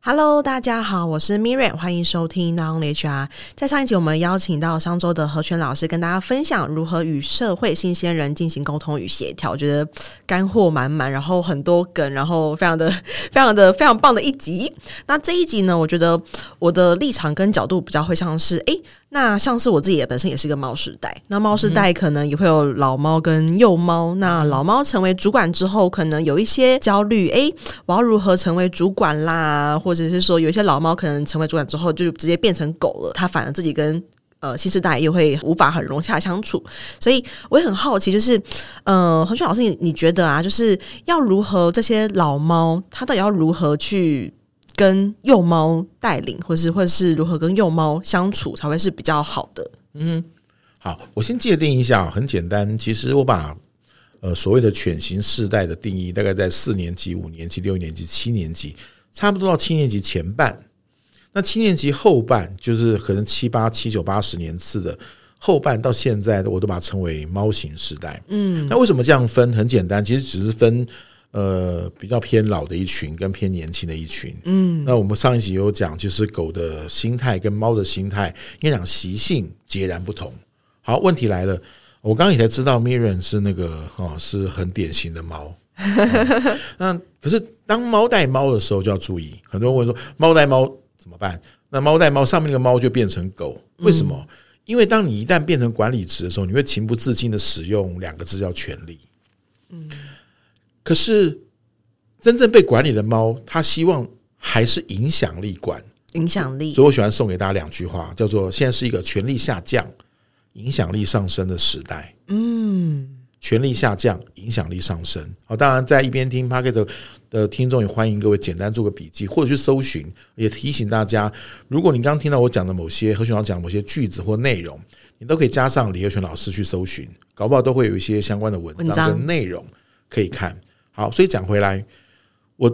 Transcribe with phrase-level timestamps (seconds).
[0.00, 3.26] Hello，大家好，我是 Miriam，欢迎收听 Non HR。
[3.56, 9.50] 在上一集，我们邀请到商周的何泉老师，跟大家分享如何与社会新鲜人进行沟通与协调。
[9.52, 9.88] 我觉得
[10.26, 12.88] 干货满满，然后很多梗，然后非常的、
[13.32, 14.72] 非常的、非常棒的一集。
[15.06, 16.20] 那这一集呢，我觉得
[16.58, 18.82] 我的立场跟角度比较会像是，诶。
[19.14, 24.12] 那像是我自己也本身也是一个猫时代，那猫时代可能也会有老猫跟幼猫。
[24.16, 27.54] 那老猫成为主管之后，可能有一些焦虑，诶，
[27.86, 29.78] 我要如何成为主管啦？
[29.78, 34.02] 或者是说，有一些老猫可能成为主管之后就直接变成狗了，它反而自己跟
[34.40, 36.60] 呃新世代又会无法很融洽相处。
[36.98, 38.36] 所以我也很好奇，就是
[38.82, 44.34] 呃，何俊老师，你你觉得啊，就是要如何这些老猫，它到底要如何去？
[44.76, 49.70] 跟幼猫带领，或是或是如何跟幼猫相处才会是比较好的？
[49.94, 50.24] 嗯，
[50.78, 52.76] 好，我先界定一下，很简单。
[52.76, 53.56] 其实我把
[54.20, 58.74] 呃所谓的犬型世代的定义，大概在四年级、五年级、六年级、七年级，
[59.12, 60.58] 差不多到七年级前半。
[61.32, 64.98] 那七年级后半，就是可能七八、七九、八十年次的
[65.38, 68.22] 后半，到现在我都把它称为猫型世代。
[68.28, 69.52] 嗯，那为什么这样分？
[69.52, 70.86] 很简单，其实只是分。
[71.34, 80.32] 呃，比较偏老的一群跟偏年轻的一群，嗯，那我们上一集有讲，就是狗的心态跟猫的心态，应该讲习性截然不同。
[80.80, 81.60] 好，问题来了，
[82.02, 85.52] 我刚刚也才知道 Miriam 是那个哦，是很典型的猫。
[86.78, 91.40] 那可是当猫带猫的时候就要注意，很多人问说猫带猫怎么办？
[91.68, 94.24] 那猫带猫上面那个猫就变成狗，为什么？
[94.66, 99.00] 因为当你一旦变成管理职的时候，你会情不自禁的使用两个字叫权力，
[99.70, 99.90] 嗯。
[100.84, 101.40] 可是，
[102.20, 105.82] 真正被管理的猫，它希望还是影响力管
[106.12, 106.74] 影响力。
[106.74, 109.84] 所以我喜欢送给大家两句话，叫做“现在是一个权力下降、
[110.52, 112.14] 影响力上升的时代”。
[112.28, 113.08] 嗯，
[113.40, 115.26] 权力下降，影响力上升。
[115.46, 116.86] 好，当然在一边听 Podcast
[117.30, 120.06] 的听众也欢迎各位简单做个笔记，或者去搜寻。
[120.34, 121.32] 也提醒大家，
[121.66, 124.78] 如果你刚刚听到我讲的某些和泉老师讲的某些句子或内容，
[125.18, 129.66] 你都可以加上李和泉老师去搜寻，搞不好都会有一些相关的文章跟内容
[130.10, 130.54] 可以看。
[130.96, 131.84] 好，所以讲回来，
[132.54, 132.72] 我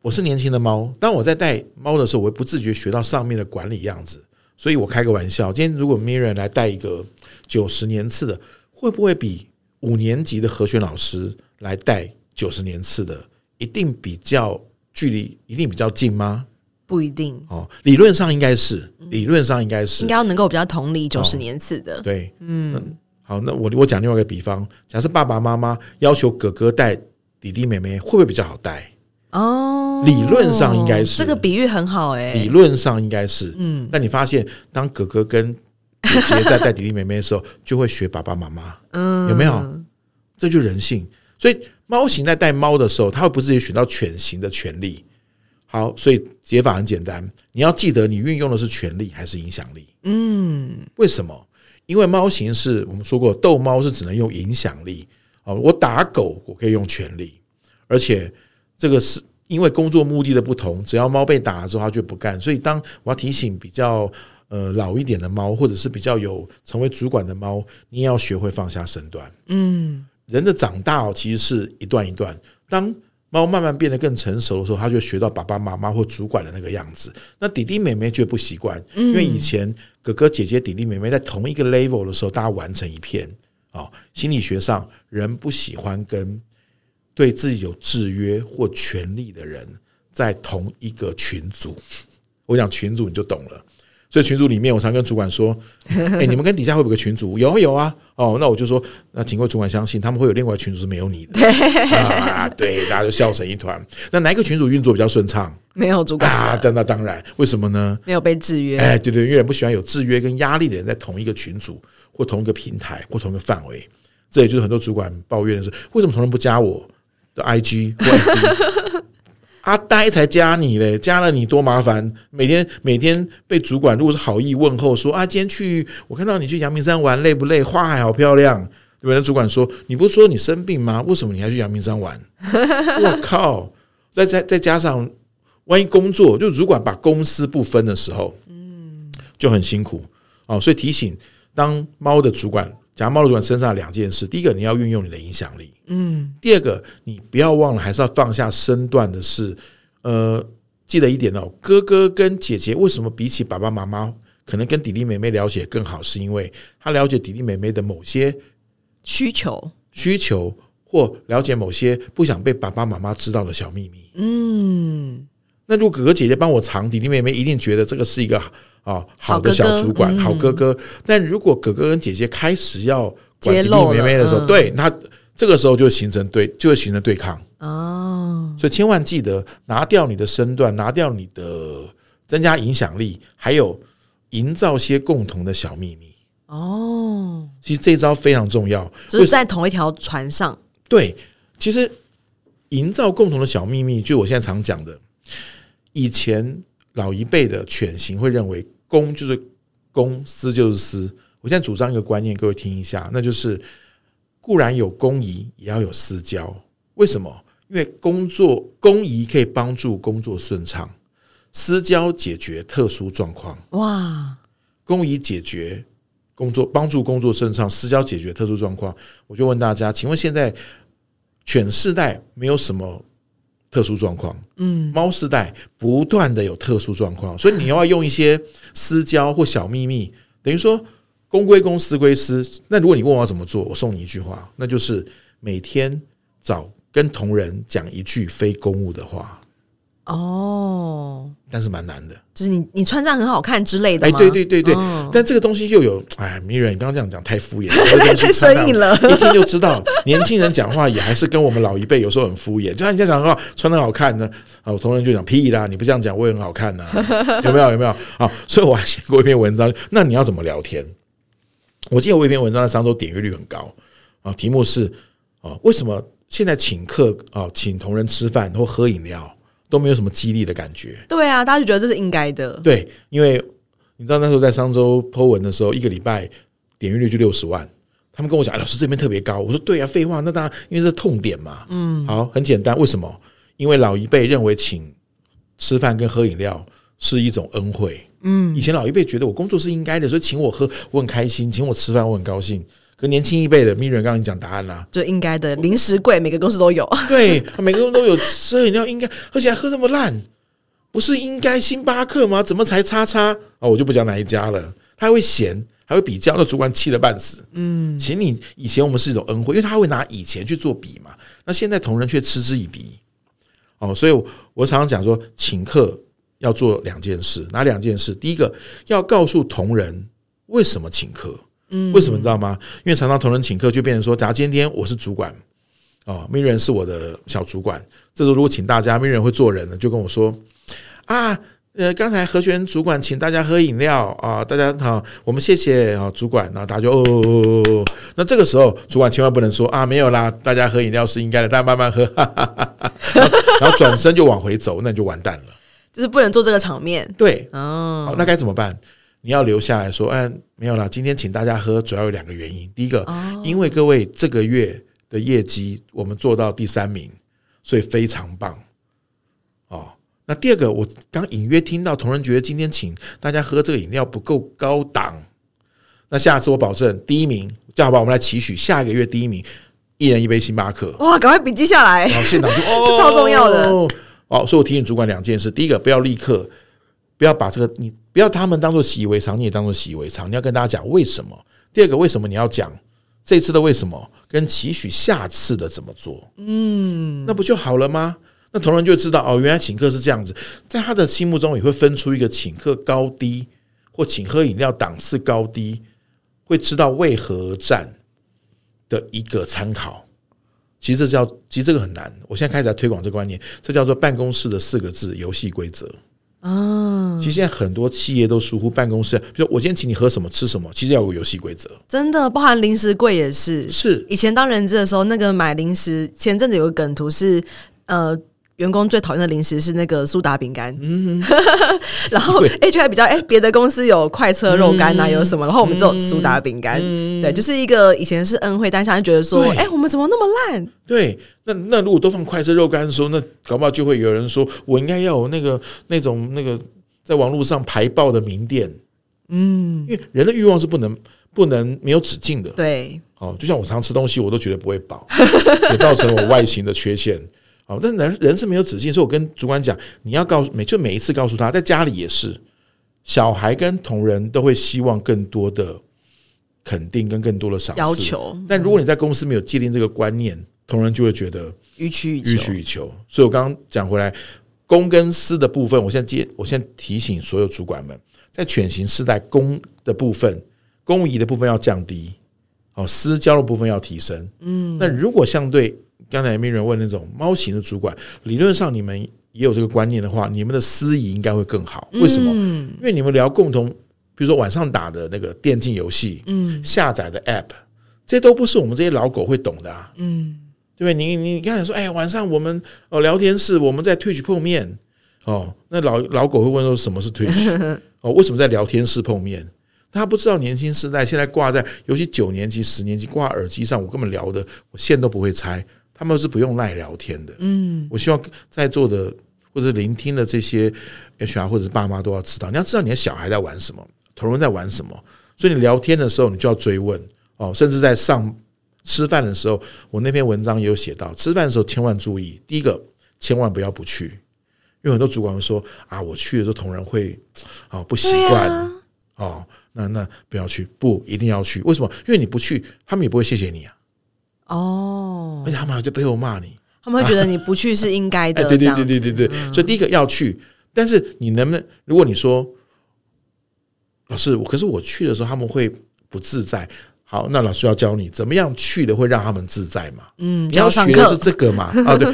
[0.00, 4.24] 我是年轻的猫，当我在带猫的时候，我会不自觉学到上面的管理样子。
[4.56, 7.04] 所以我开个玩笑，今天如果 Miriam 来带一个
[7.46, 8.40] 九十年次的，
[8.72, 9.48] 会不会比
[9.80, 13.22] 五年级的和泉老师来带九十年次的，
[13.58, 14.58] 一定比较
[14.94, 16.46] 距离一定比较近吗？
[16.86, 22.00] 不一定哦，理论上应该是，理论上应该是，应该要能够比较同理九十年次的。
[22.00, 26.98] 对，嗯，好，那我我讲另外一个比方，假设爸爸妈妈要求哥哥带。
[27.40, 28.92] 弟弟妹妹会不会比较好带？
[29.30, 31.18] 哦，理论上应该是。
[31.18, 32.32] 这个比喻很好哎。
[32.32, 33.88] 理论上应该是，嗯。
[33.92, 35.54] 但你发现，当哥哥跟
[36.02, 39.80] 姐姐在带弟弟妹妹的时候，就会学爸爸妈妈，嗯，有没有？
[40.36, 41.06] 这就是人性。
[41.36, 45.04] 所以猫型在带猫的时候，它会不自觉选到犬型的权利。
[45.66, 47.22] 好，所以解法很简单，
[47.52, 49.86] 你要记得你运用的是权力还是影响力？
[50.04, 51.46] 嗯，为什么？
[51.84, 55.06] 因为猫型是我们说过，逗猫是只能用影响力。
[55.54, 57.40] 我打狗，我可以用权力，
[57.86, 58.30] 而且
[58.76, 62.38] 这个是因为工作目的的不同，只要猫被打了之后，它就不干。
[62.40, 64.10] 所以，当我要提醒比较
[64.48, 69.30] 呃老一点的猫，或者是比较有成为主管的猫，你也要学会放下身段。
[69.46, 72.38] 嗯，人的长大哦其实是一段一段。
[72.68, 72.94] 当
[73.30, 77.10] 猫慢慢变得更成熟的时候，它就学到爸爸妈妈或主管的那个样子。
[77.38, 83.30] 那弟弟妹妹就不习惯，因为以前哥哥姐姐、弟弟妹妹在同一个 level 的时候，大家玩成一片。
[83.78, 86.40] 哦，心理学上，人不喜欢跟
[87.14, 89.66] 对自己有制约或权力的人
[90.12, 91.76] 在同一个群组。
[92.46, 93.64] 我讲群组你就懂了。
[94.10, 95.54] 所以群组里面，我常跟主管说
[95.92, 97.38] ：“哎，你们跟底下会不会有个群组？
[97.38, 97.94] 有有啊。
[98.14, 101.46] 哦，那我就说，那请各位主管相信，他们会有另外群组是没有你的。
[101.94, 103.78] 啊，对，大家就笑成一团。
[104.10, 105.54] 那哪一个群组运作比较顺畅？
[105.74, 106.58] 没有主管啊？
[106.64, 107.98] 那那当然，为什么呢？
[108.06, 108.78] 没有被制约。
[108.78, 111.78] 哎，对对，因为人不喜欢有制约跟压力的人在同一个群组。”
[112.18, 113.88] 或同一个平台，或同一个范围，
[114.28, 116.84] 这也就是很多主管抱怨的是：为什么同仁不加我
[117.32, 119.02] 的 IG 或 FB？
[119.60, 122.12] 阿 呆才加你嘞，加了你多麻烦！
[122.30, 127.62] 每天每天被主管如果是好意问候说啊，今天去我看到你去阳明山玩累不累？
[127.62, 128.60] 花海好漂亮，
[129.00, 129.22] 对不对？
[129.22, 131.00] 主管说你不是说你生病吗？
[131.06, 132.20] 为什么你还去阳明山玩？
[132.42, 133.70] 我靠！
[134.12, 135.08] 再再再加上
[135.66, 140.04] 万一工作，就主管把公私不分的时候，嗯，就很辛苦
[140.46, 140.60] 哦。
[140.60, 141.16] 所以提醒。
[141.58, 149.56] 当猫的主管，假如猫的主管身上两件事，第一个你要运用你的影响力，嗯，第二个你不要忘了还是要放下身段的是，
[150.02, 150.40] 呃，
[150.86, 154.14] 记得一点哦，哥哥跟姐姐为什么比起爸爸妈妈，
[154.46, 158.32] 可能跟弟弟妹妹了解更好，是因为他了解弟弟妹妹的某些
[159.02, 160.56] 需求，需求。
[160.90, 165.28] 或了解某些不想被爸爸妈妈知道的小秘密，嗯，
[165.70, 168.40] 那如果哥哥姐姐帮我藏，弟弟妹妹一定觉得这个是一个
[168.84, 170.74] 啊好的小主管，好哥哥。
[171.04, 173.02] 但如果哥哥跟姐姐开始要
[173.42, 174.90] 管弟弟妹妹的时候，对，那
[175.36, 178.56] 这个时候就形成对，就会形成对抗哦。
[178.58, 181.84] 所以千万记得拿掉你的身段，拿掉你的
[182.26, 183.78] 增加影响力，还有
[184.30, 186.14] 营造些共同的小秘密
[186.46, 187.46] 哦。
[187.60, 190.58] 其实这一招非常重要，就是在同一条船上。
[190.88, 191.14] 对，
[191.58, 191.92] 其实
[192.70, 194.98] 营造共同的小秘密，就我现在常讲的。
[195.98, 196.62] 以前
[196.92, 199.42] 老一辈的犬型会认为公就是
[199.90, 201.12] 公，私就是私。
[201.40, 203.60] 我现在主张一个观念，各位听一下，那就是
[204.40, 206.54] 固然有公宜，也要有私交。
[206.94, 207.44] 为什么？
[207.66, 210.88] 因为工作公宜可以帮助工作顺畅，
[211.52, 213.58] 私交解决特殊状况。
[213.70, 214.38] 哇！
[214.84, 215.84] 公宜解决
[216.32, 218.94] 工作，帮助工作顺畅，私交解决特殊状况。
[219.26, 220.54] 我就问大家，请问现在
[221.44, 223.04] 犬世代没有什么？
[223.70, 228.40] 特殊状况，嗯，猫世代不断的有特殊状况，所以你要用一些
[228.72, 230.12] 私交或小秘密，
[230.42, 230.82] 等于说
[231.28, 232.42] 公归公，私归私。
[232.68, 235.06] 那如果你问我要怎么做，我送你一句话，那就是
[235.40, 236.00] 每天
[236.42, 239.37] 找跟同仁讲一句非公务的话。
[240.08, 244.06] 哦，但是蛮难的，就是你你穿这样很好看之类的。
[244.06, 244.74] 哎，对对对对，
[245.12, 248.96] 但这个东西又有哎，Miriam，你刚刚这样讲太敷衍了， 太生硬了。
[248.96, 252.72] 一听就知道，年轻人讲话也还是跟我们老一辈有时候很敷衍。
[252.72, 254.28] 就像你讲的话，穿的好看呢，
[254.62, 256.86] 啊，我同仁就讲屁啦，你不这样讲我也很好看呢，
[257.44, 257.70] 有没有？
[257.72, 257.94] 有没有？
[258.16, 260.82] 啊，所以我还写过一篇文章，那你要怎么聊天？
[261.90, 263.70] 我记得我有一篇文章在上周点阅率很高
[264.22, 264.90] 啊，题目是
[265.42, 269.34] 啊，为什么现在请客啊，请同仁吃饭或喝饮料？
[269.68, 270.96] 都没有什么激励的感觉。
[271.08, 272.58] 对啊，大家就觉得这是应该的。
[272.60, 273.42] 对，因为
[273.96, 276.28] 你知道那时候在商周 po 文的时候，一个礼拜
[276.78, 277.68] 点阅率就六十万。
[278.12, 279.38] 他们跟我讲，哎，老师这边特别高。
[279.38, 281.64] 我说对啊，废话，那当然，因为是痛点嘛。
[281.68, 283.20] 嗯，好，很简单，为什么？
[283.56, 284.92] 因为老一辈认为请
[285.56, 286.64] 吃饭跟喝饮料
[286.98, 288.00] 是一种恩惠。
[288.22, 292.64] 嗯，以前老一辈觉得我工作是应该的，所以请我喝我很开心，请我吃饭我很高兴。
[293.00, 296.84] 跟年轻一辈的 Miriam 刚刚你讲答案啦，就应该的零食柜，每个公司都有。
[297.08, 300.20] 对，每个公司都有喝饮料，应该而且还喝这么烂，
[300.90, 302.42] 不是应该星巴克吗？
[302.42, 303.28] 怎么才叉叉
[303.60, 303.68] 啊？
[303.68, 304.74] 我就不讲哪一家了。
[304.96, 307.44] 他还会嫌，还会比较，那主管气得半死。
[307.52, 311.12] 嗯，请你以前我们是一种恩惠，因为他会拿以前去做比嘛。
[311.44, 312.98] 那现在同仁却嗤之以鼻。
[313.78, 314.12] 哦，所以
[314.54, 315.96] 我常常讲说，请客
[316.38, 318.12] 要做两件事，哪两件事？
[318.12, 318.52] 第一个
[318.88, 320.08] 要告诉同仁
[320.46, 321.38] 为什么请客。
[321.70, 322.56] 嗯，为什么你知道吗？
[322.84, 325.34] 因为常常同仁请客，就变成说，假如今天我是主管，
[326.06, 330.34] 哦，Miriam 是我的小主管，这时候如果请大家，Miriam 会做人呢，就跟我说
[331.04, 331.38] 啊，
[331.74, 337.84] 呃，刚才何璇主管请大家喝饮料啊，大家好，我们谢谢啊，主管，然后大家就哦，哦，哦，哦，
[338.16, 342.92] 那这个时候主管千万不能说啊，没有啦，大家喝饮料是应该的，大家慢慢喝，哈哈哈哈，
[343.60, 345.54] 然后转身就往回走，那你就完蛋了，
[345.92, 348.76] 就是不能做这个场面，对，哦，那该怎么办？
[349.20, 350.86] 你要留下来说，哎，没有啦。
[350.88, 352.70] 今天请大家喝，主要有两个原因。
[352.74, 353.04] 第一个，
[353.42, 354.80] 因为各位这个月
[355.10, 357.10] 的业绩我们做到第三名，
[357.62, 358.56] 所以非常棒。
[359.68, 359.88] 哦，
[360.24, 365.20] 那第二个，我刚隐约听到同仁觉得今天请大家喝这个饮料不够高档，
[366.08, 368.02] 那下次我保证第一名，这样好不好？
[368.02, 369.44] 我们来期许下一个月第一名，
[369.96, 370.96] 一人一杯星巴克。
[371.00, 373.68] 哇，赶快笔记下来，然后现场就哦，这 超重要的。
[374.28, 376.48] 哦，所以我提醒主管两件事：第一个，不要立刻。
[377.18, 380.28] 不要把这个你不要他们当做习以为常，你也当做习以为常。
[380.28, 381.38] 你要跟大家讲为什么。
[381.72, 382.76] 第二个，为什么你要讲
[383.24, 386.28] 这次的为什么，跟期许下次的怎么做？
[386.36, 388.16] 嗯，那不就好了吗？
[388.50, 390.34] 那同仁就知道哦，原来请客是这样子，
[390.68, 393.46] 在他的心目中也会分出一个请客高低
[393.92, 395.80] 或请喝饮料档次高低，
[396.42, 397.88] 会知道为何而战
[398.88, 400.04] 的一个参考。
[400.80, 402.12] 其实这叫，其实这个很难。
[402.26, 405.88] 我现在开始在推广这个观念，这叫做办公室的四个字游戏规则。
[406.40, 411.70] 哦，其实现在很多企业都疏忽办公室，比如我今天请你喝什么吃什么，其实要有游戏规则。
[411.88, 413.68] 真的，包含零食柜也是。
[413.70, 417.42] 是以前当人质的时候，那个买零食，前阵子有个梗图是，
[417.86, 418.18] 呃。
[418.58, 421.22] 员工最讨厌的零食是那个苏打饼干，嗯，
[422.10, 426.80] 然后 H 还比较哎，别的公司有快车肉干啊，有什么，然后我们只有苏打饼干，
[427.22, 430.66] 对，就是一个以前是恩惠，但现在觉得说，哎，我们怎么那么烂？
[430.84, 436.58] 对，那那如果都放快车肉干的时候，那搞不好就会有人说我应该要有那个那种那个
[437.04, 438.68] 在网络上排爆的名店，
[439.28, 440.96] 嗯，因为人的欲望是不能
[441.32, 445.06] 不能没有止境的，对，哦，就像我常吃东西，我都觉得不会饱，
[445.70, 447.16] 也造成了我外形的缺陷。
[447.68, 452.34] 好，但人人是没有止境，所以我跟主管讲，你要告诉每就每一次告诉他，在家里也是，
[453.04, 455.78] 小孩跟同仁都会希望更多的
[456.64, 458.34] 肯定跟更多的赏识要求。
[458.48, 462.90] 但如果你在公司没有界定这个观念，同仁就会觉得予取予予取予求。
[463.06, 464.14] 所以我刚刚讲回来，
[464.66, 468.00] 公跟私的部分，我现在接，我现在提醒所有主管们，
[468.32, 470.42] 在犬型世代公的部分，
[470.84, 472.14] 公仪的部分要降低，
[472.72, 474.26] 哦，私交的部分要提升。
[474.40, 475.78] 嗯，那如果相对
[476.10, 479.00] 刚才没人问那种猫型的主管，理论上你们
[479.32, 481.88] 也有这个观念的话，你们的司仪应该会更好。
[481.94, 482.32] 为什么？
[482.32, 483.68] 因为你们聊共同，
[484.14, 487.48] 比如说晚上打的那个电竞游戏，嗯，下载的 App，
[488.06, 489.92] 这都不是我们这些老狗会懂的啊。
[489.96, 490.40] 嗯。
[490.78, 490.94] 对不对？
[490.94, 494.78] 你你刚才说，哎，晚上我们哦聊天室，我们在 Twitch 碰面
[495.24, 495.52] 哦。
[495.70, 497.50] 那老老狗会问说，什么是 Twitch？
[498.00, 499.44] 哦，为什么在聊天室碰面？
[499.90, 505.66] 他不知道年轻世代现在挂在，尤其九年级、十年级挂耳机上，我根本聊的，我线都不会拆。
[505.98, 507.34] 他们是不用赖聊天的。
[507.38, 509.12] 嗯，我希望在座的
[509.52, 510.72] 或者聆听的这些
[511.18, 515.04] HR 或者是爸妈都要知道，你要知道你的小孩在玩什么，同仁在玩什么。
[515.36, 517.00] 所以你聊天的时候，你就要追问
[517.36, 518.34] 哦，甚至在上。
[518.84, 522.80] 吃饭的时候，我那篇文章也有写到，吃饭的时候千万注意，第一个
[523.20, 527.18] 千万不要不去，因为很多主管会说啊，我去的时候同仁会
[527.66, 528.70] 啊不习惯
[529.16, 531.92] 哦，那那不要去，不一定要去，为什么？
[532.06, 533.76] 因为你不去，他们也不会谢谢你啊。
[534.48, 538.42] 哦，而且他们还在背后骂你，他们会觉得你不去是应该的。
[538.48, 540.38] 对对对对对对，所以第一个要去，
[540.74, 541.64] 但是你能不能？
[541.84, 542.46] 如果你说
[544.08, 545.70] 老师，我可是我去的时候他们会
[546.08, 546.68] 不自在。
[547.10, 550.02] 好，那老师要教你怎么样去的会让他们自在嘛？
[550.18, 551.72] 嗯，你要学的是这个嘛？
[551.88, 552.06] 啊，对，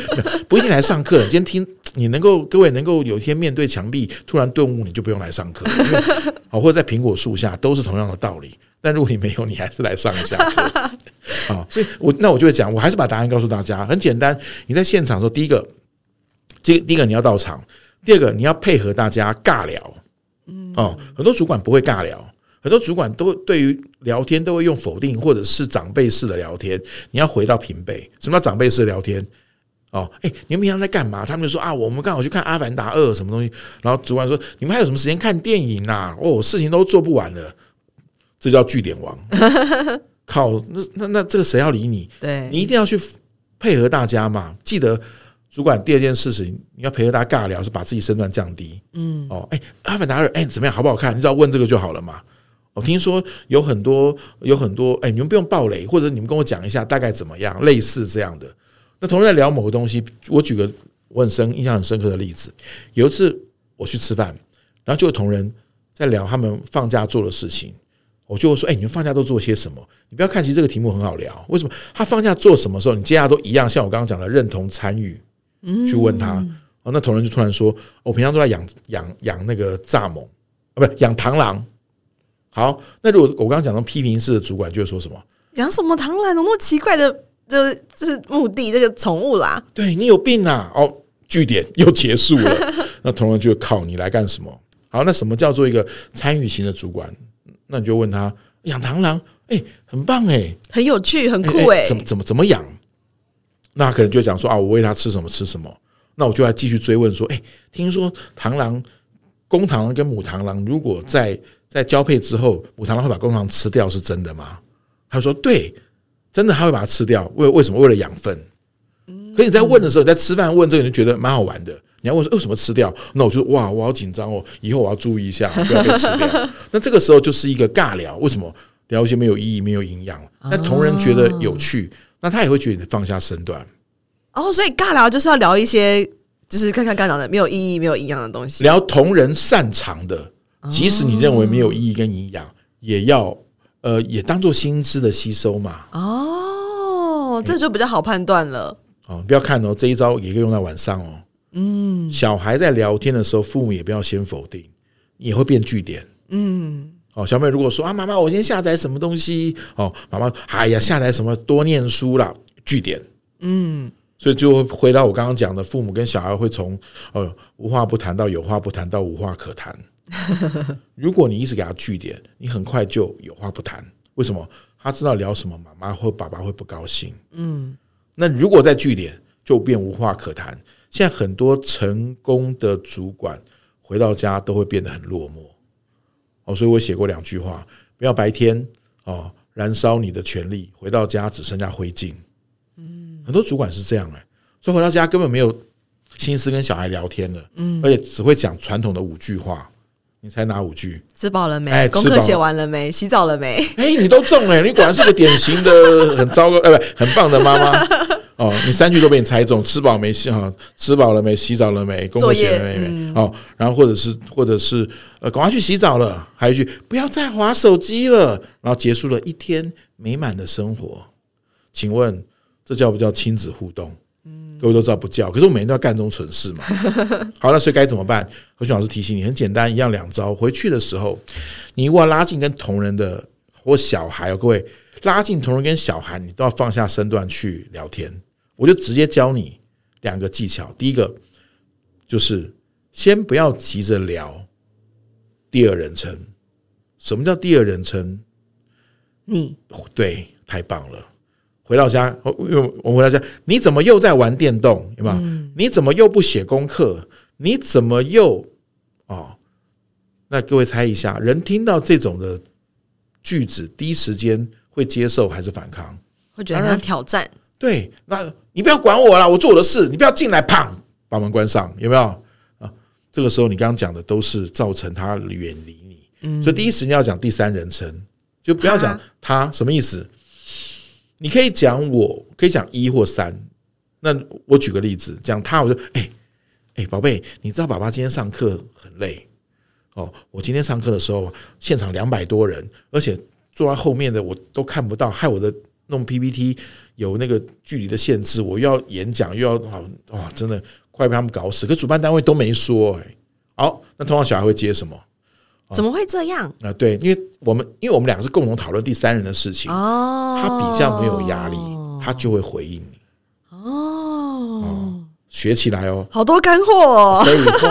[0.49, 1.19] 不一定来上课。
[1.19, 5.67] 你今天听，你能够各位能够有一天面对墙壁突然顿悟，你就不用来上课。
[6.49, 8.57] 好，或者在苹果树下都是同样的道理。
[8.85, 10.91] 但如果你没有，你还是来上一下课。
[11.49, 14.39] 好，所以我那我就会讲，我还是把答案告诉大家，很简单。
[14.67, 15.67] 你在现场的时候，第一个，
[16.63, 17.65] 这第一个你要到场，
[18.05, 19.95] 第二个你要配合大家尬聊。
[20.49, 22.23] 嗯，哦，很多主管不会尬聊。
[22.61, 26.79] 很多主管都对于聊天都会用否定或者是长辈式的聊天，
[27.11, 28.11] 你要回到平辈。
[28.21, 29.27] 什么叫长辈式的聊天？
[29.91, 31.25] 哦，哎，你们平常在干嘛？
[31.25, 33.53] 他们就说啊，我们刚好去看《阿凡达二》什么东西。
[33.83, 36.17] 然后主管说，你们还有什么时间看电影啊？
[36.21, 37.55] 哦，事情都做不完了，
[38.45, 39.19] 这叫据点王。
[40.27, 42.09] 靠，那那那这个谁要理你？
[42.21, 43.01] 对，你一定要去
[43.59, 44.55] 配合大家嘛。
[44.63, 45.01] 记得
[45.49, 48.79] 主管第二件事情，你要配合大家尬聊，是把自己身段降低。
[48.93, 50.75] 嗯，哦，哎，《阿凡达二》哎怎么样？
[50.75, 51.17] 好不好看？
[51.17, 52.21] 你只要问这个就好了嘛。
[52.75, 58.47] 我听说有很多有很多，哎，你们不用暴雷，或者你们跟我讲一下大概怎么样，类似这样的。
[59.01, 60.71] 那同时在聊某个东西，我举个
[61.09, 62.53] 我很深印象很深刻的例子。
[62.93, 63.35] 有一次
[63.77, 64.35] 我去吃饭，
[64.85, 65.53] 然后就有同仁
[65.93, 67.73] 在聊他们放假做的事情，
[68.27, 71.45] 我就说：“哎，你们放假都做些什么？”你不要看，其实这个题目很好聊。
[71.49, 73.69] 为什么他放假做什么时候，你接下来都一样？
[73.69, 75.21] 像我刚刚讲的认同参与，
[75.87, 76.45] 去问他。
[76.83, 80.23] 哦，那同仁就突然说：“我平常都在养养养那个蚱蜢，
[80.75, 81.65] 啊，不是养螳螂。”
[82.51, 85.23] 好，那如果我刚刚讲到批评式的主管就会说什么？
[85.55, 86.35] 养什么螳螂？
[86.35, 89.63] 那么奇怪的，这这是目的这个宠物啦？
[89.73, 90.71] 对，你有病啊！
[90.75, 92.75] 哦，据点 又结束了。
[93.03, 94.61] 那同仁就会靠你来干什么？
[94.89, 97.13] 好，那什么叫做一个参与型的主管？
[97.67, 102.65] 那你就问他养螳螂，哎，很棒哎，很有趣，很酷哎，怎么怎么怎么养？
[103.73, 105.75] 那可能就讲说啊，我喂它吃什么吃什么。
[106.15, 107.43] 那我就要继续追问说，哎，
[107.73, 108.81] 听说螳螂
[109.49, 114.61] 公螳螂跟母螳螂如果在在交配之后，母螳螂会把公螳螂吃掉，是真的吗？
[115.11, 115.73] 他说：“对，
[116.33, 117.31] 真的，他会把它吃掉。
[117.37, 117.81] 为为什么？
[117.81, 118.37] 为了养分。
[119.37, 121.77] 可你在问的时候，你在吃饭问这个，你就觉得蛮好玩的。
[122.05, 122.95] 你要问说为什么吃掉？
[123.15, 126.49] 那我就哇，我好紧张哦，以后我要注意一下，不要被吃掉。
[126.71, 128.55] 那这个时候就是一个尬聊，为什么
[128.89, 130.21] 聊一些没有意义、没有营养？
[130.43, 133.67] 那同仁觉得有趣，那他也会觉得你放下身段。
[134.35, 136.05] 哦，所以尬聊就是要聊一些，
[136.47, 140.31] 就是看看刚讲的没有意义、没有营养的东西，聊同仁擅长的。”
[140.71, 142.47] 即使你认为没有意义跟营养，
[142.81, 143.37] 也要
[143.83, 145.81] 呃也当做薪资的吸收嘛。
[145.93, 148.75] 哦，这就比较好判断了。
[149.07, 151.21] 哦，不要看哦，这一招也可以用在晚上哦。
[151.57, 154.65] 嗯，小孩在聊天的时候，父母也不要先否定，
[155.17, 156.05] 也会变据点。
[156.29, 159.57] 嗯，哦，小朋友如果说啊，妈妈，我先下载什么东西？
[159.77, 161.35] 哦，妈妈，哎呀，下载什么？
[161.37, 162.35] 多念书啦，
[162.65, 163.01] 据点。
[163.39, 166.79] 嗯，所以就回到我刚刚讲的，父母跟小孩会从
[167.13, 169.79] 呃无话不谈到有话不谈到无话可谈。
[170.95, 173.85] 如果你一直给他据点，你很快就有话不谈。
[174.15, 174.47] 为什么？
[174.79, 177.15] 他知道聊什么，妈妈或爸爸会不高兴。
[177.31, 177.75] 嗯，
[178.15, 180.59] 那如果在据点，就变无话可谈。
[180.95, 183.43] 现在很多成功的主管
[183.83, 185.41] 回到家都会变得很落寞。
[186.45, 187.67] 哦，所以我写过两句话：
[187.99, 188.65] 不要白天
[189.03, 192.15] 哦燃烧你的权力，回到家只剩下灰烬。
[192.77, 194.25] 嗯，很多主管是这样哎，
[194.61, 195.53] 所以回到家根本没有
[196.17, 197.45] 心思跟小孩聊天了。
[197.57, 199.69] 嗯，而且只会讲传统的五句话。
[200.21, 201.03] 你猜哪五句？
[201.13, 201.73] 吃饱了没？
[201.73, 202.93] 哎，功课写完了没？
[202.93, 203.57] 洗澡了没？
[203.77, 204.63] 哎，你都中哎！
[204.63, 208.14] 你果然是个典型的很糟糕，哎，不，很棒的妈妈。
[208.37, 210.53] 哦，你三句都被你猜中，吃饱没洗哈？
[210.77, 211.37] 吃饱了没？
[211.37, 212.09] 洗澡了没？
[212.09, 212.89] 工作写了没？
[212.89, 214.89] 没哦，然后或者是或者是
[215.21, 216.27] 呃，赶快去洗澡了。
[216.35, 218.41] 还有一句，不要再划手机了。
[218.61, 221.03] 然后结束了一天美满的生活。
[221.73, 222.25] 请问
[222.65, 223.95] 这叫不叫亲子互动？
[224.61, 226.65] 各位都知道不叫，可是我每天都要干这种蠢事嘛。
[227.39, 228.27] 好，那所以该怎么办？
[228.55, 230.35] 和弦老师提醒你，很简单，一样两招。
[230.35, 231.19] 回去的时候，
[231.75, 233.23] 你如果要拉近跟同仁的
[233.63, 234.65] 或小孩哦，各位
[235.03, 238.11] 拉近同仁跟小孩，你都要放下身段去聊天。
[238.57, 239.61] 我就直接教你
[240.03, 240.73] 两个技巧。
[240.79, 241.15] 第一个
[242.07, 242.55] 就是
[242.93, 244.47] 先不要急着聊
[245.51, 246.27] 第二人称。
[246.99, 248.19] 什么叫第二人称？
[249.27, 249.57] 你
[249.95, 250.99] 对，太棒了。
[251.63, 254.93] 回到家，因为我回到家，你怎么又在玩电动？
[254.99, 255.21] 有没有？
[255.57, 257.09] 你怎么又不写功课？
[257.39, 258.47] 你怎么又
[259.07, 259.37] 哦？
[260.29, 262.41] 那各位猜一下，人听到这种的
[263.23, 265.99] 句子，第一时间会接受还是反抗？
[266.33, 267.31] 会觉得他挑战。
[267.65, 270.69] 对，那你不要管我了，我做我的事，你不要进来，砰，
[271.09, 272.03] 把门关上，有没有
[272.59, 272.71] 啊？
[273.11, 277.91] 这个时候你刚刚讲的都是造成他远离你，嗯，所以第一时间要讲第三人称，
[278.43, 280.07] 就不要讲他，什么意思？
[281.17, 283.35] 你可以讲我，可以讲一或三。
[284.01, 286.11] 那我举个例子，讲他，我就哎
[286.75, 289.27] 哎，宝贝，你知道爸爸今天上课很累
[289.95, 290.13] 哦。
[290.31, 293.19] 我今天上课的时候，现场两百多人，而且
[293.53, 295.51] 坐在后面的我都看不到，害我的
[295.95, 296.57] 弄 PPT
[296.97, 301.67] 有那个距离的限制，我又要演讲又要啊啊，真的快被他们搞死。
[301.67, 303.17] 可主办单位都没说哎。
[303.57, 304.99] 好，那通常小孩会接什么？
[305.73, 306.53] 怎么会这样？
[306.61, 311.57] 啊，对，因为我们因为我们两个是共同讨论第三人的事情，哦，他比较没有压力，
[312.03, 312.83] 他就会回应
[315.35, 317.69] 学起来哦，好多干货哦，可以话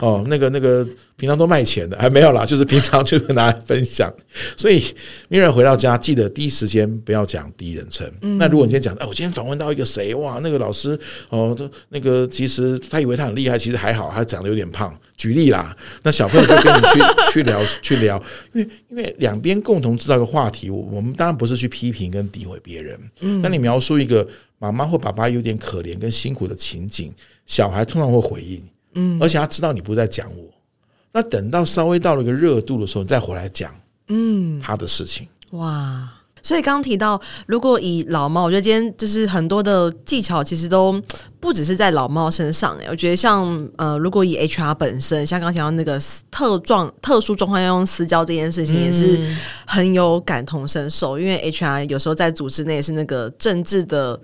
[0.00, 0.82] 哦， 那个那个
[1.16, 4.10] 平常都卖钱的，还没有啦，就是平常 就拿来分享。
[4.56, 4.82] 所以
[5.28, 8.10] ，Miriam 回到家记得第一时间不要讲第一人称。
[8.22, 10.98] 嗯、那如果你今天讲，哎，我今天访问到一个谁哇，那个老师
[11.28, 14.98] 哦，这那个其实他以为他很厉害，其实还好，他长得有点胖。
[15.14, 17.00] 举例啦，那小朋友就跟你去
[17.32, 18.20] 去聊去聊，
[18.54, 22.98] 因为因为两边共同制造一个话题，我我们当然不是去批评跟诋毁别人。
[23.20, 24.26] 嗯，那你描述一个
[24.62, 27.12] 妈妈或爸爸有点可怜跟辛苦的情景，
[27.46, 28.62] 小孩通常会回应，
[28.94, 30.44] 嗯，而且他知道你不是在讲我。
[31.12, 33.74] 那等到稍微到了一个热度的时候，你再回来讲，
[34.06, 35.26] 嗯，他的事情。
[35.50, 36.08] 哇。
[36.44, 41.00] 所以刚刚提到，如果以老猫，我觉得今天就是很多的技巧，其实都
[41.38, 42.76] 不只是在老猫身上。
[42.90, 43.46] 我觉得像
[43.76, 46.00] 呃，如果以 HR 本身，像刚刚提到那个
[46.32, 49.20] 特状、特殊状况要用私交这件事情，也是
[49.64, 51.16] 很有感同身受。
[51.16, 54.20] 因为 HR 有时候在组织内是那个政治的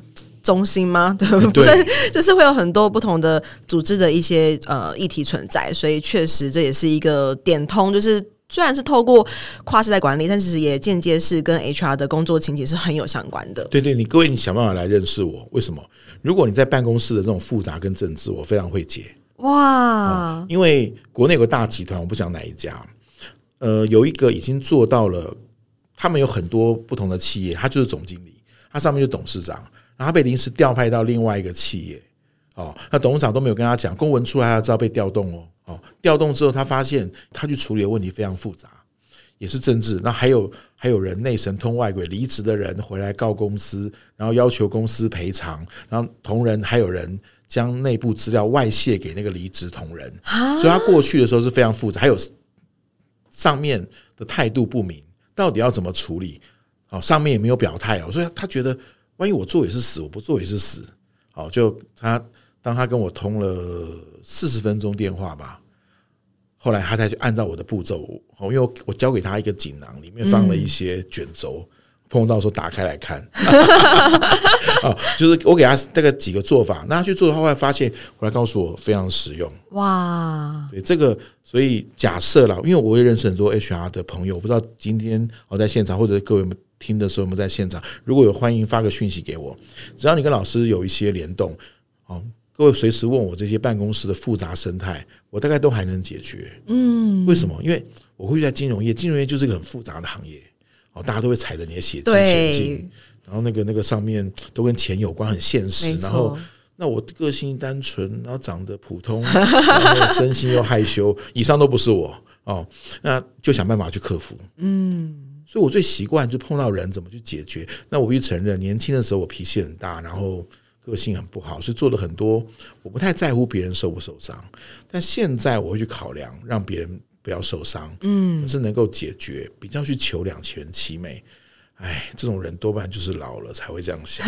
[0.49, 1.15] 中心吗？
[1.21, 1.65] 对不对？
[2.11, 8.25] 就是会有很多不同的组织的一些呃议题存在，所以确实这也是一个点通，就是。
[8.51, 9.27] 虽然是透过
[9.63, 13.63] 跨世代管理，但其实也间接是跟 HR 的工作情景是很有相关的。
[13.65, 15.47] 对对，你各位，你想办法来认识我。
[15.53, 15.85] 为什么？
[16.23, 19.05] 如果你在办公室的这种复杂跟政治，我非常会接。
[19.41, 20.43] 哇！
[20.49, 22.83] 因为国内有个大集团，我不讲哪一家。
[23.59, 25.37] 呃，有一个已经做到了，
[25.95, 28.33] 他们有很多不同的企业，他就是总经理，
[28.73, 29.63] 他上面就董事长，
[29.99, 32.03] 然后他被临时调派到另外一个企业。
[32.55, 35.47] 哦，那董事长都没有跟他讲，公文出来他知道被调动哦。
[35.67, 38.69] 哦，调动之后，他发现他去处理的问题非常复杂，
[39.37, 40.01] 也是政治。
[40.03, 50.13] 那还有还有人内神通外鬼，离职的人回来告公司，然后要求公司赔偿，然后同仁还有人将内部资料外泄给那个离职同仁，
[50.59, 52.01] 所以他过去的时候是非常复杂。
[52.01, 52.17] 还有
[53.31, 55.01] 上面的态度不明，
[55.35, 56.41] 到底要怎么处理？
[56.89, 58.77] 哦，上面也没有表态哦，所以他觉得
[59.19, 60.85] 万一我做也是死，我不做也是死。
[61.31, 62.21] 好，就他。
[62.61, 63.87] 当他跟我通了
[64.23, 65.61] 四十分钟电话吧，
[66.59, 68.05] 后来他才去按照我的步骤，
[68.41, 71.67] 因为我我交给他一个锦囊，里面放了一些卷轴，
[72.11, 73.27] 碰到时候打开来看，
[74.83, 79.51] 哦，就是我给他大概几个做法，那他去做的话，后来发现回来告诉我非常实用。
[79.71, 86.47] 哇，对这个，所以假设啦，因为我也认识很多 HR 的朋友，我不知道今天我在现场或者各位
[86.79, 89.57] 听的时候有没有在现场，如果有欢迎发个讯息给我，
[89.97, 91.57] 只要你跟老师有一些联动，
[92.07, 92.23] 哦。
[92.59, 96.51] 各位随时问我这些办公室的复杂生态，我大概都还能解决。
[96.67, 97.57] 嗯，为什么？
[97.63, 97.87] 因为
[98.17, 100.43] 我会在金融业，金融业就是一个很复杂的行业，
[100.93, 102.91] 哦，大家都会踩着你的血迹前进，
[103.25, 105.95] 然后那个那个上面都跟钱有关，很现实。
[105.99, 106.37] 然后，
[106.75, 112.13] 那我个性单纯，然后长得普通，然后身心又害羞，以上都不是我
[112.43, 112.67] 哦，
[113.03, 114.37] 那就想办法去克服。
[114.57, 115.15] 嗯，
[115.49, 117.67] 所以我最习惯就碰到人怎么去解决。
[117.89, 120.47] 那我必须承认，年轻的时候我脾气很大，然后。
[120.81, 122.43] 个性很不好，所以做了很多。
[122.83, 124.43] 我不太在乎别人受不受伤，
[124.91, 131.23] 但现在我会去考量，让别人不要受伤，嗯，可是能够解决，比较去求两全其美。
[131.81, 134.27] 哎，这种人多半就是老了才会这样想。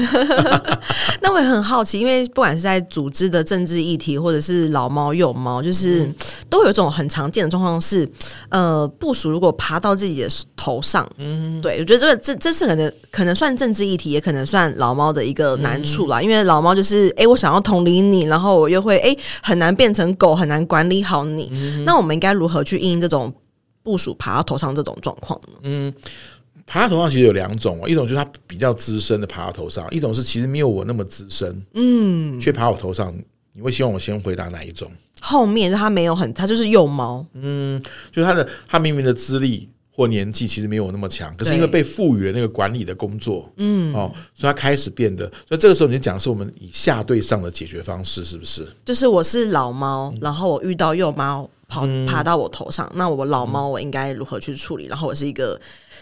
[1.21, 6.09] 那我也很好奇，因为不管是在组织的政治议题，或者是老猫幼猫，就是
[6.49, 8.09] 都有一种很常见的状况是，
[8.51, 16.21] 呃，部署如果爬到自己的头上，嗯，对，我觉得这个这这是可能可能算政治议题，也可能算老猫的一个难处啦。
[16.21, 21.51] 嗯、因为老猫就是，哎，我想要统领你，然后我又会，哎，很难变成狗，很难管理好你。
[21.53, 23.35] 嗯、那我们应该如何去应这种
[23.83, 25.59] 部署爬到头上这种状况呢？
[25.65, 25.93] 嗯。
[26.71, 33.13] 爬到头上其实有两种哦，一种就是他比较资深的爬到头上，一种是其实没有我那么资深，嗯，却爬我头上。
[33.53, 34.89] 你会希望我先回答哪一种？
[35.21, 48.65] 后面他没有很，他就是幼猫，嗯，就是他的他明明的资历或年纪其实没有我那么强，可是因为被赋予了那个管理的工作，嗯，哦，所以他开始变得，所以这个时候你就讲的是我们以下对上的解决方式，是不是？
[48.85, 54.87] 就是我是老猫，然后我遇到幼猫跑爬到我头上，嗯、那我老猫我应该如何去处理？
[54.87, 55.61] 然后我是一个。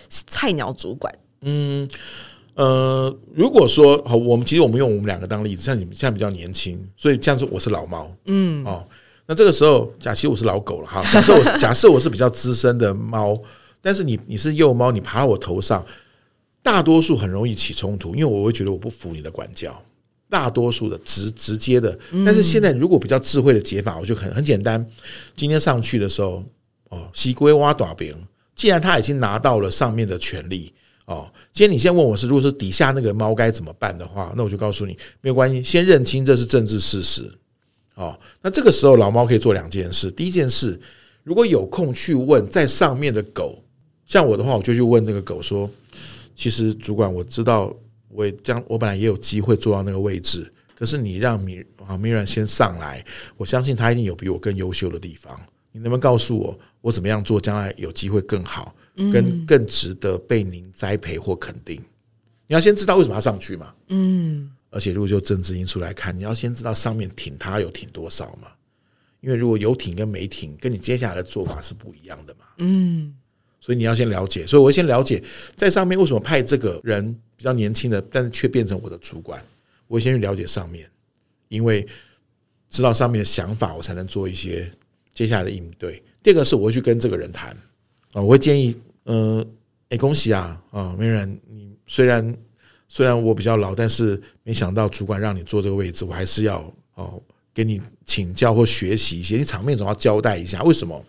[0.08, 1.88] 菜鸟主管，嗯，
[2.54, 8.84] 呃，如果说好，我们其实我们用我们两个当例子，像你们现在比较年轻，所以这样子我是老猫，嗯，哦，
[9.26, 13.36] 那这个时候假设我是老狗了哈，假设我 假设我是比较资深的猫，
[13.80, 15.84] 但是你你是幼猫，你爬到我头上，
[16.62, 19.80] 大多数很容易起冲突，因为我会觉得我不服你的管教，
[20.28, 24.84] 大多数的直直接的，但是现在如果比较智慧的解法，我就很很简单，
[25.36, 26.42] 今天上去的时候，
[26.88, 28.14] 哦，西龟挖短饼。
[28.58, 30.74] 既然他已经拿到了上面的权利
[31.06, 37.32] 哦，今天你先问我是，如果是底下那个猫该怎么办的话，那我就告诉你没有关系，先认清这是政治事实
[37.94, 38.18] 哦。
[38.42, 40.78] 那这个时候老猫可以做两件事，第一件事，
[41.22, 43.62] 如果有空去问在上面的狗，
[44.04, 45.70] 像我的话，我就去问那个狗说，
[46.34, 47.72] 其实主管我知道，
[48.08, 53.04] 我也将我本来也有机会坐到那个位置，可是你让米啊米软先上来，
[53.36, 55.40] 我相信他一定有比我更优秀的地方。
[55.70, 58.74] 你能不能告诉我，我怎么样做，将来有机会更好，
[59.12, 61.80] 跟更值得被您栽培或肯定？
[62.46, 63.74] 你要先知道为什么要上去嘛。
[63.88, 68.52] 嗯，而且如果就政治因素来看，你要先知道上面挺他有挺多少嘛。
[69.20, 72.44] 因为如果有挺跟没挺，跟你接下来的做法是不一样的嘛。
[72.58, 73.12] 嗯，
[73.60, 74.46] 所以你要先了解。
[74.46, 75.22] 所以我会先了解
[75.56, 79.44] 在上面为什么派这个人比较年轻的，但是却变成我的主管。
[79.88, 80.88] 我会先去了解上面，
[81.48, 81.84] 因为
[82.70, 84.70] 知道上面的想法，我才能做一些。
[85.12, 87.56] 接下来的应对，第二个是我会去跟这个人谈。
[88.12, 89.42] 啊，我会建议，呃，
[89.88, 92.36] 哎，恭喜啊啊，没人，你虽然
[92.86, 97.18] 虽然我比较老，但是没想到主管让你坐这个位置，我还是要哦
[97.54, 101.02] 给你请教或学习一些，你场面总要交代一下，为什么？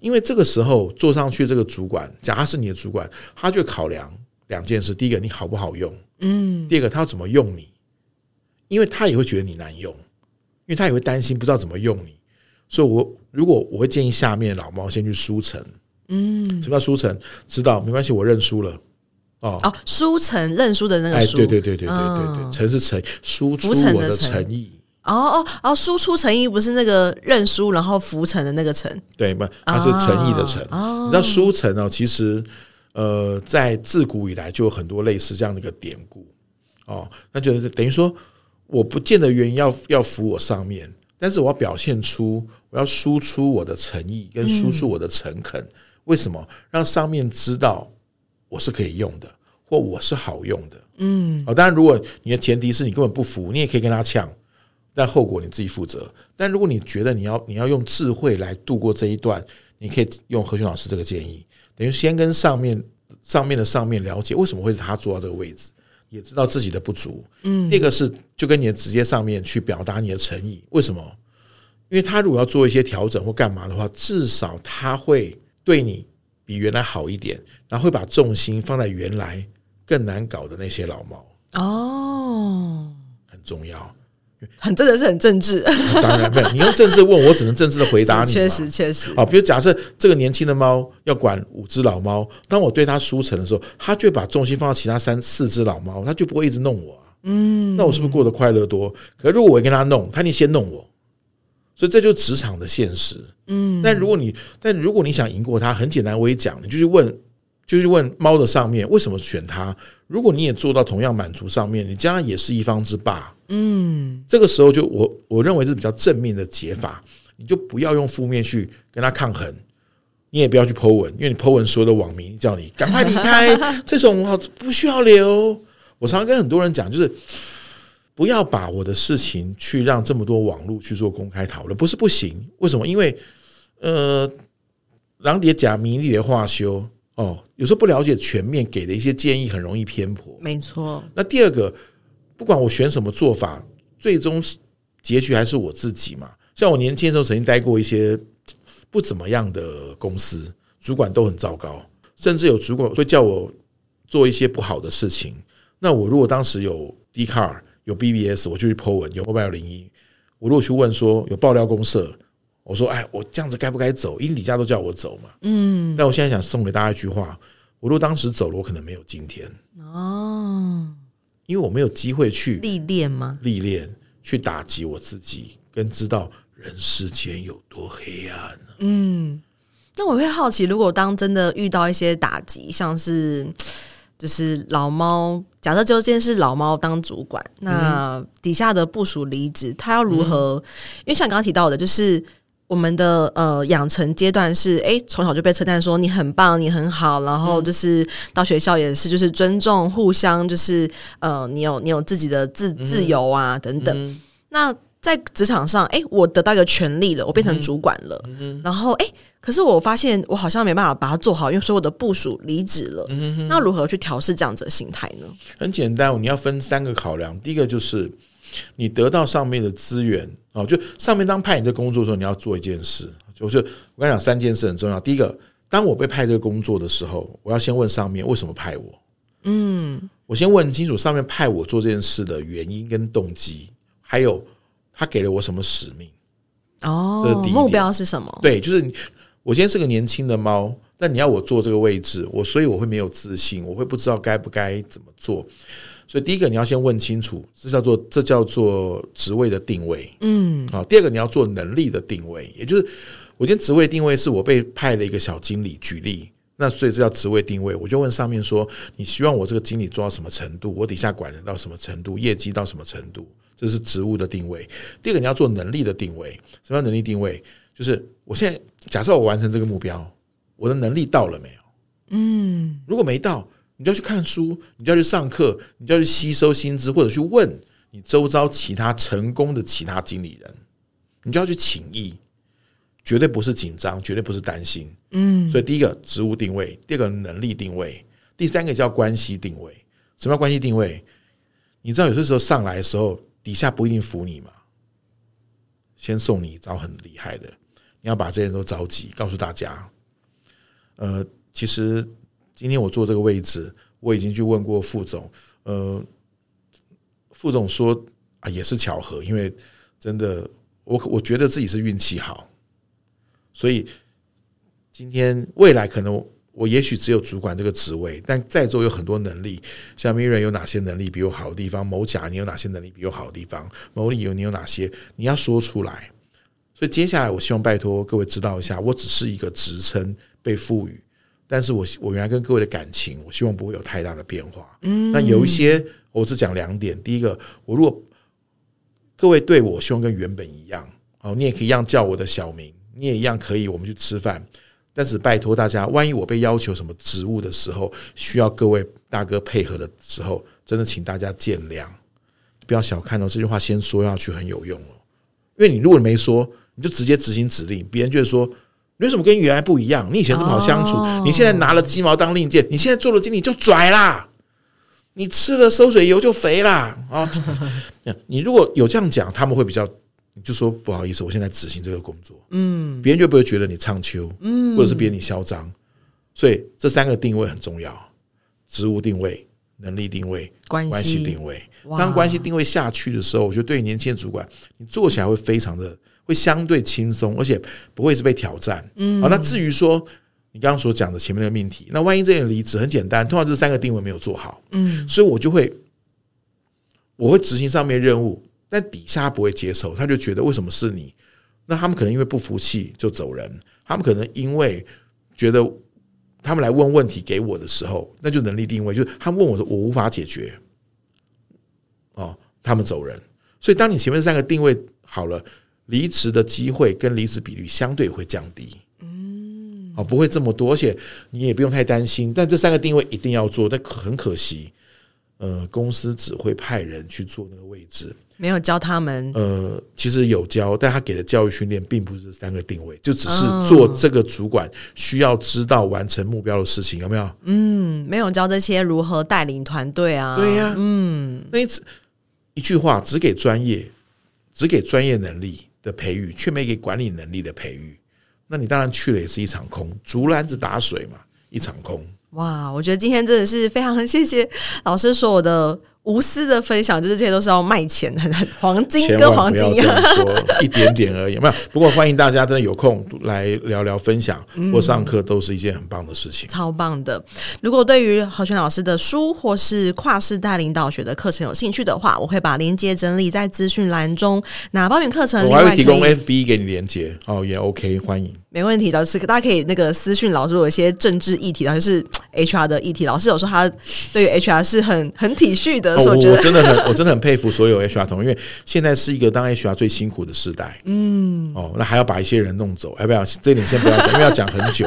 [0.00, 4.10] 因为这个时候坐上去这个主管，假如他是你的主管，他就考量
[4.46, 7.68] 两件事，第一个你好不好用，嗯，第二个他要怎么用你，
[8.68, 9.92] 因为他也会觉得你难用，
[10.64, 12.15] 因为他也会担心不知道怎么用你。
[12.68, 15.64] 所以，我如果我会建议下面老猫先去书城，
[16.08, 17.16] 嗯，什么叫书城？
[17.46, 18.72] 知道没关系，我认输了。
[19.40, 24.72] 哦哦，书城认输的那个书，哎，对对对对对对对，诚是诚，输出我的诚意。
[25.04, 29.46] 哦哦哦，输出诚意不是那个认输然后浮沉的那个沉，对不？
[29.64, 30.60] 它是诚意的诚。
[30.62, 32.42] 你知道书城哦，其实
[32.92, 36.26] 呃，在自古以来就有很多类似这样的一个典故。
[36.86, 38.12] 哦，那就是等于说，
[38.66, 40.92] 我不见得原因要要扶我上面。
[41.18, 45.66] 但是我要表现出，我要输出我的诚意跟输出我的诚恳。
[46.04, 46.46] 为什么？
[46.70, 47.90] 让上面知道
[48.48, 49.28] 我是可以用的，
[49.64, 50.76] 或我是好用的。
[50.98, 54.32] 嗯，哦，当然，如果你的前提是你根本不服，你也可以跟他呛，
[54.94, 56.10] 但后果你自己负责。
[56.36, 59.44] 但如果你觉得你要你要用智慧来度过这一段，
[59.78, 62.82] 你可以用何群老师这个建议，等于先跟上面
[63.22, 65.70] 上面的上面了解为什么会是他坐到这个位置。
[66.16, 70.64] 也知道自己的不足，嗯，第二个是就跟你的直接上面去表达你的诚意。
[70.70, 71.00] 为什么？
[71.88, 76.04] 因为他如果要做一些调整或干嘛的话，至少他会对你
[76.44, 79.46] 比原来好一点，然后会把重心放在原来
[79.84, 81.24] 更难搞的那些老毛。
[81.52, 82.92] 哦，
[83.26, 83.94] 很重要。
[84.58, 85.60] 很真的是很政治，
[86.02, 86.50] 当然没有。
[86.52, 88.30] 你用政治问我，只能政治的回答你。
[88.30, 89.12] 确实，确实。
[89.14, 97.02] 好，比如假设这个年轻的猫要管五只老猫，当我对它输诚的时候，它就把重心放到其他三四只老猫，它就不会一直弄我。
[97.22, 98.88] 嗯，那我是不是过得快乐多？
[99.16, 100.88] 可是如果我跟他弄，他你先弄我，
[101.74, 103.16] 所以这就是职场的现实。
[103.46, 107.16] 嗯，但如果你但如果你想赢过他，很简单，我也讲，你就去问。
[107.66, 109.76] 就去问猫的上面为什么选它？
[110.06, 113.34] 如果你也做到同样满足上面，你将来也是一方之霸。
[113.48, 117.02] 嗯，这个时候就我我认为是比较正面的解法，
[117.36, 119.52] 你就不要用负面去跟他抗衡，
[120.30, 125.60] 你也不要去 po 文，因为你 po 文所有的网民叫你赶快离开， 这种不需要留。
[125.98, 127.10] 我常常跟很多人讲，就是
[128.14, 132.36] 不要把我的事情去让这么多网络去做公开讨论，不是不行。
[132.58, 132.86] 为什么？
[132.86, 133.16] 因为
[133.80, 134.30] 呃，
[135.18, 136.88] 人伫食米，你伫化修。
[137.16, 140.36] 哦，有时候不了解全面，给的一些建议很容易偏颇。
[140.40, 141.02] 没错。
[141.14, 141.74] 那第二个，
[142.36, 143.62] 不管我选什么做法，
[143.98, 144.42] 最终
[145.02, 146.30] 结局还是我自己嘛。
[146.54, 148.18] 像我年轻的时候，曾经待过一些
[148.90, 151.84] 不怎么样的公司，主管都很糟糕，
[152.16, 153.50] 甚至有主管会叫我
[154.06, 155.34] 做一些不好的事情。
[155.78, 159.86] 那我如果当时有 Dcard 有 BBS，我就去 Po 文；有 Mobile01，
[160.38, 162.14] 我如果去问说有爆料公社。
[162.66, 164.18] 我说：“哎，我这样子该不该走？
[164.18, 165.30] 因为李家都叫我走嘛。
[165.42, 167.38] 嗯，但我现在想送给大家一句话：
[167.78, 169.48] 我如果当时走了，我可能没有今天
[169.78, 170.88] 哦，
[171.46, 173.38] 因为我没有机会去历练吗？
[173.42, 173.88] 历练，
[174.20, 178.58] 去打击我自己，跟知道人世间有多黑暗。
[178.80, 179.40] 嗯，
[179.96, 183.46] 那我会好奇，如果当真的遇到一些打击，像是
[184.18, 190.60] 就是老猫，假设就今天是老猫当主管，那底下的部署离职，他要如何？
[191.04, 192.20] 因为像刚刚提到的，就是。
[192.68, 203.96] 我们的呃养成阶段是，诶，从小就被称赞说你很棒，你很好，然后就是到学校也是，就是尊重，互相就是呃，你有你有自己的自自由啊等等。
[203.96, 213.06] 嗯、那在职场上，诶，我得到一个权利了，我变成主管了，嗯、然后诶，可是我发现我好像没办法把它做好，因为所有的部署离职了。
[213.10, 215.26] 嗯、那如何去调试这样子的心态呢？
[215.56, 218.10] 很简单，你要分三个考量，第一个就是。
[218.74, 223.58] 你得到上面的资源哦，就上面当派你这工作的时候，你要做一件事，就是
[223.94, 224.98] 我跟你讲三件事很重要。
[224.98, 225.36] 第一个，
[225.68, 228.84] 当我被派这个工作的时候，我要先问上面为什么派我。
[229.44, 234.44] 嗯，我先问清楚上面派我做这件事的原因跟动机，还有
[234.92, 236.08] 他给了我什么使命。
[236.82, 238.38] 哦，这个目标是什么？
[238.42, 238.80] 对，就是
[239.42, 245.46] 我今天是个年轻的猫，但你要我坐这个位置，我所以我会没有自信，我会不知道该不该怎么做。
[246.08, 250.84] 所以第一个你要先问清楚，这叫做这叫做职位的定位，嗯，好。
[250.84, 252.86] 第二个你要做能力的定位，也就是
[253.36, 257.74] 我今天职位定位是我被派了一个小经理，举例，那所以这叫职位定位。
[257.74, 260.72] 我就问上面说，你希望我这个经理做到什么程度？
[260.76, 262.16] 我底下管人到什么程度？
[262.16, 263.26] 业绩到什么程度？
[263.56, 264.68] 这是职务的定位。
[265.02, 266.30] 第二个你要做能力的定位，
[266.62, 267.42] 什么叫能力定位？
[267.74, 270.08] 就是我现在假设我完成这个目标，
[270.54, 271.60] 我的能力到了没有？
[272.10, 273.46] 嗯，如果没到。
[273.78, 277.60] 你就要去看书，你就要去上课，你就要去吸收新知，或者去问
[277.90, 280.54] 你周遭其他成功的其他经理人，
[281.22, 282.14] 你就要去请益，
[283.04, 284.90] 绝对不是紧张，绝对不是担心。
[285.10, 288.02] 嗯，所以第一个职务定位，第二个能力定位，
[288.34, 289.72] 第三个叫关系定位。
[290.16, 291.04] 什么叫关系定位？
[291.82, 294.50] 你知道有些时候上来的时候，底下不一定服你嘛，
[295.96, 297.52] 先送你一招很厉害的，
[298.00, 299.90] 你要把这些人都召集，告诉大家，
[300.96, 302.02] 呃，其实。
[302.56, 305.30] 今天我坐这个位置，我已经去问过副总，
[305.64, 306.02] 呃，
[307.32, 308.04] 副总说
[308.40, 309.54] 啊，也是巧合，因为
[310.00, 310.48] 真的，
[310.84, 312.48] 我我觉得自己是运气好，
[313.52, 313.86] 所以
[314.90, 319.60] 今天未来可能我也许只有主管这个职位，但在座有很多能力，
[319.94, 326.10] 像 Miriam 有哪些能力比我好的地方，某甲你有哪些能力比我好的地方，某乙有你有哪些，你要说出来。
[326.72, 330.98] 所以接下来，我希望拜托各位知道一下，我只是一个职称被赋予。
[331.48, 334.76] 但是我我原来跟各位的感情，我希望不会有太大的变化。
[334.82, 337.00] 嗯，那有一些我只讲两点。
[337.04, 338.02] 第一个，我如果
[339.16, 340.88] 各位对我希望跟原本一样，
[341.20, 344.44] 哦，你也可以一样叫我的小名，你也一样可以我们去吃饭。
[344.92, 351.86] 但是拜托大家，万一我被要求什么职务的时候，需要各位大哥配合的时候，真的请大家见谅，
[352.66, 353.28] 不要小看哦。
[353.28, 354.98] 这句话先说下去很有用哦，
[355.58, 358.50] 因为你如果没说，你就直接执行指令，别人就会说。
[358.98, 360.08] 你为什么跟原来不一样？
[360.10, 364.26] 你以前这么好相处，你现在拿了鸡毛当令箭，你现在做了经理就拽啦，
[365.14, 367.30] 你吃了收水油就肥啦啊！
[368.26, 369.86] 你如果有这样讲，他们会比较，
[370.32, 375.70] 你就说不好意思，我现在执行这个工作，嗯，别人就不会觉得你唱秋，嗯，或者是别人你嚣张，
[376.34, 377.94] 所以这三个定位很重要：
[378.66, 381.62] 职务定位、能力定位、关系定位。
[381.98, 385.94] 当关系定位下去的时候，我觉得对年轻的主管，你做起来会非常的。
[386.26, 387.58] 会相对轻松，而且
[387.94, 388.84] 不会是被挑战。
[388.96, 390.04] 嗯，好，那至于说
[390.50, 395.72] 你刚刚所讲的前面那个命题，那万一这个离职很简单，通常这三个定位没有做好，嗯，所以我就会
[397.14, 401.14] 我会执行上面任务，但底下不会接受，他就觉得为什么是你？
[401.64, 404.84] 那他们可能因为不服气就走人，他们可能因为
[405.34, 405.64] 觉得
[406.42, 410.52] 他们来问问题给我的时候，那就能力定位，就是他们问我说我无法解决，
[412.14, 413.16] 哦，他们走人。
[413.60, 415.40] 所以当你前面三个定位好了。
[415.86, 420.96] 离职的机会跟离职比率相对会降低，嗯，哦，不会这么多，而且
[421.30, 422.32] 你也不用太担心。
[422.34, 424.72] 但这三个定位一定要做，但很可惜，
[425.38, 429.30] 呃，公司只会派人去做那个位置，没有教他们。
[429.34, 437.30] 呃，其实有教，但他给的教育训练并不是三个定位，就只是做这个主管需要知道完成目标的事情，有没有？
[437.44, 440.36] 嗯，没有教这些如何带领团队啊。
[440.36, 441.80] 对呀、啊，嗯，那一次
[442.54, 443.86] 一句话，只给专业，
[444.52, 447.96] 只给专业能力的培育，却没给管理能力的培育，
[448.48, 451.18] 那你当然去了也是一场空，竹篮子打水嘛，
[451.48, 452.04] 一场空。
[452.30, 454.46] 哇，我觉得今天真的是非常谢谢
[454.84, 455.80] 老师说我的。
[456.06, 461.54] 无私的分享，就是这些都是要卖钱，很很黄金跟黄金一样，说一点点而已，没有。
[461.72, 464.40] 不过欢迎大家真的有空来聊聊分享
[464.72, 467.20] 或上课，都是一件很棒的事情，嗯，超棒的。
[467.60, 474.40] 如果对于何权老师的书或是跨世代领导学的课程有兴趣的话，我会把链接整理在资讯栏中。
[474.70, 478.32] 那报名课程，我还会提供 FB 给你连接哦，也 OK，欢迎。
[478.50, 483.70] 没问题，老师，大家可以那个私讯老师，有一些政治议题，然后就是 HR 的议题，老师有时候他
[484.14, 485.95] 对于 HR 是很很体恤的。
[485.96, 490.78] 哦、我，我真的很，我真的很佩服所有 HR 同，因为现在是一个当 HR 最辛苦的时代。
[490.84, 493.24] 嗯，哦，那还要把一些人弄走，要不要？
[493.42, 494.86] 这一点先不要讲，因为要讲很久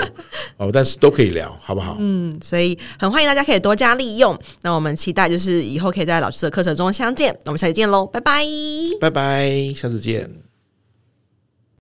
[0.58, 0.70] 哦。
[0.72, 1.98] 但是都可以聊，好不好？
[2.00, 4.38] 嗯，所以很欢迎大家可以多加利用。
[4.62, 7.32] 那我们期待就是以后可以在老师的课程中相见。
[7.44, 8.44] 那我们下期见喽，拜拜，
[9.00, 10.49] 拜拜，下次见。